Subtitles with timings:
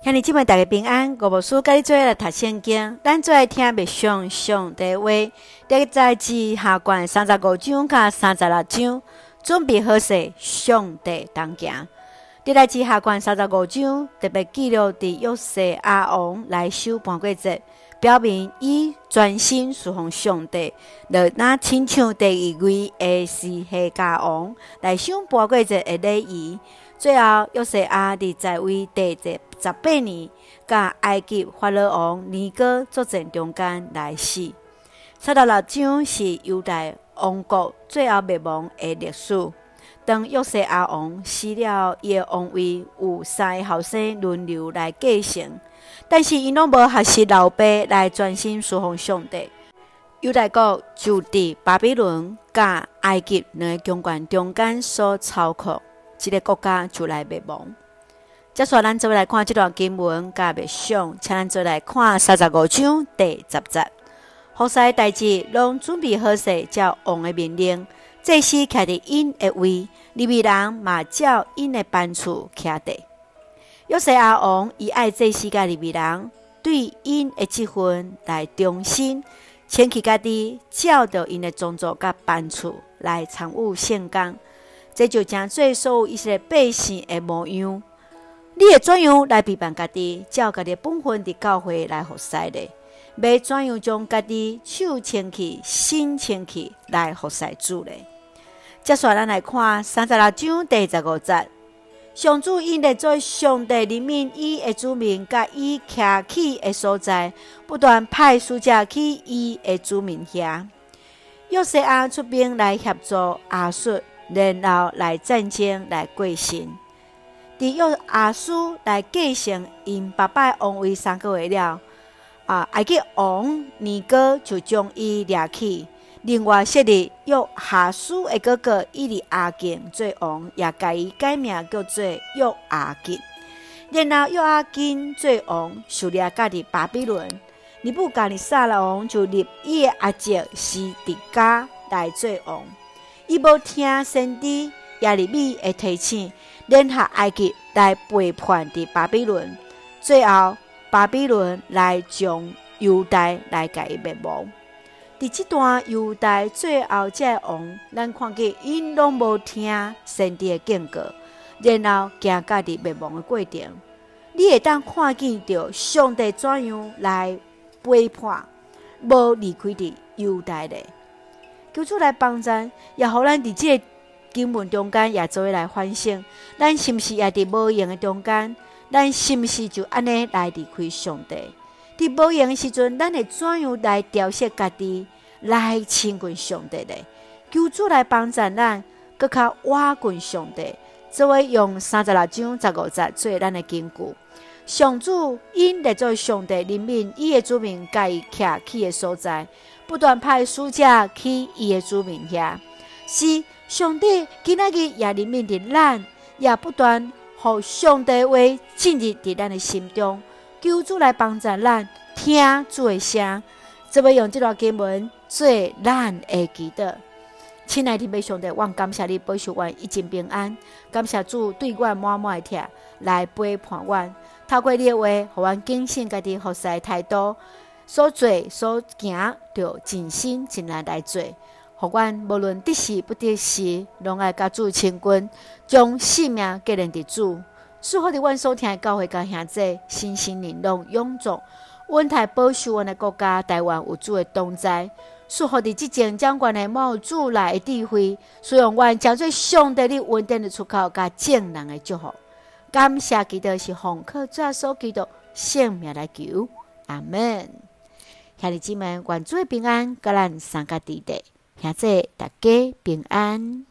[0.00, 5.10] 向你姊妹大家平安，我无书甲你做来读圣经，咱做来听默想上帝话。
[5.66, 9.02] 第在记下卷三十五章甲三十六章，
[9.42, 11.88] 准备好势，上帝同行。
[12.44, 17.60] 第来记下卷三十五章特别记录伫约瑟亚王来守叛国节，
[17.98, 20.72] 表明伊专心侍奉上帝，
[21.12, 26.58] 就那亲像第一位的西西家王来守叛国节的礼仪。
[26.98, 29.16] 最后，约瑟亚伫在位第
[29.60, 30.28] 十八年，
[30.66, 34.52] 甲埃及法老王尼哥作战中间来死。
[35.16, 39.52] 三十六章是犹大王国最后灭亡的历史。
[40.04, 45.60] 当约瑟亚王死了，伊的王位有三个后生轮流来继承，
[46.08, 49.48] 但是因拢无学习老爸来专心侍奉上帝。
[50.20, 55.80] 犹大国就伫巴比伦甲埃及两个强权中间所操控。
[56.24, 57.74] 一个国家就来灭亡。
[58.54, 63.86] 接下来，咱再来看这段经文甲默想，请咱再来看三十五章第十节。
[64.52, 67.86] 后世代志拢准备好势，照王的命令，
[68.22, 72.98] 祭司徛伫因的位，利未人嘛照因的班次徛伫。
[73.86, 79.22] 约瑟亚王伊爱祭司甲利未人，对因的职分来忠心，
[79.68, 84.36] 请去家己照着因的宗族甲班次来参与圣工。
[84.98, 87.80] 这就将做所有以色列百姓的模样。
[88.56, 92.68] 你会怎样来陪伴家己，照家己本分伫教会来服侍咧？
[93.16, 98.04] 要怎样将家己手清气、心清气来服侍主咧？
[98.82, 101.48] 接下来，咱来看三十六章第十五节。
[102.16, 107.32] 上主因咧做上帝人民伊的子民，甲伊徛起的所在，
[107.68, 110.66] 不断派使者去伊的子民遐。
[111.50, 114.00] 约瑟亚出兵来协助亚述。
[114.34, 116.68] 然后来战争来过身，
[117.58, 121.80] 伫约阿叔来继承因爸爸王位三个月了，
[122.46, 125.86] 啊，埃及王尼哥就将伊掠去，
[126.22, 133.18] 另外设立约哈叔的哥哥伊利阿金做王，也改伊改名叫做约阿金。
[133.90, 137.26] 然后约阿金做王，受掠家己巴比伦，
[137.80, 142.62] 尼布甲尼撒王就立伊的阿姐西底家来做王。
[143.28, 146.32] 伊无听先知耶利米的提醒，
[146.64, 149.56] 联合埃及来背叛伫巴比伦，
[150.00, 150.56] 最后
[150.90, 154.50] 巴比伦来将犹大来甲伊灭亡。
[155.20, 161.00] 伫这段犹大最后这个王，咱看见因拢无听先知的警告，
[161.58, 163.60] 然后行家己灭亡的过程。
[164.32, 167.38] 你会当看见着上帝怎样来
[167.82, 168.48] 背叛，
[169.02, 170.76] 无离开伫犹大的。
[171.78, 173.84] 求主来帮咱，也互咱伫这个
[174.32, 176.24] 经文中间也做来反省，
[176.58, 178.56] 咱是毋是也伫无用的中间？
[178.90, 181.36] 咱是毋是就安尼来离开上帝？
[181.96, 185.06] 伫无用的时阵，咱会怎样来调节家己，
[185.42, 186.94] 来亲近上帝呢？
[187.52, 188.82] 求主来帮助咱，
[189.16, 189.70] 搁较倚
[190.02, 190.74] 近上帝，
[191.12, 194.14] 作为用三十六章十五节做咱的根据。
[194.68, 199.46] 上主因来做上帝人民，伊的子民该徛起的所在。
[199.86, 200.84] 不断派使者
[201.14, 202.58] 去伊的子民遐，
[203.06, 206.04] 是上帝今仔日也怜悯的咱，
[206.36, 208.36] 也不断互上帝话
[208.76, 210.22] 进入伫咱的心中，
[210.60, 213.42] 求主来帮助咱听主的声，
[213.90, 215.48] 就要用这段经文做
[215.82, 216.94] 咱的祈祷。
[217.68, 220.56] 亲爱的弟兄姊，我感谢你保守我一尽平安，
[220.90, 222.66] 感谢主对我满满的疼
[223.00, 224.10] 来陪伴我，
[224.48, 227.36] 透过你的话，互我警醒家己服侍态度。
[227.86, 231.22] 所做所行，着尽心尽力来做。
[231.76, 235.30] 互阮无论得时不得时，拢爱甲主亲近，
[235.66, 237.38] 将性命交连伫主。
[237.82, 241.38] 赐福的阮所听的教会甲兄弟，身心灵拢永驻，
[241.86, 244.90] 阮台保守阮的国家台湾有主的同在。
[245.28, 252.12] 赐福伫即前掌权的某主来的智慧，使用阮成最上帝的稳定的出口，甲正人的祝福。
[252.72, 256.48] 感谢基督是奉靠主所基督性命来求，
[256.86, 257.48] 阿门。
[258.40, 261.22] 兄弟姊妹，愿主的平安，甲咱三个弟弟，
[261.60, 263.66] 兄弟大家平安。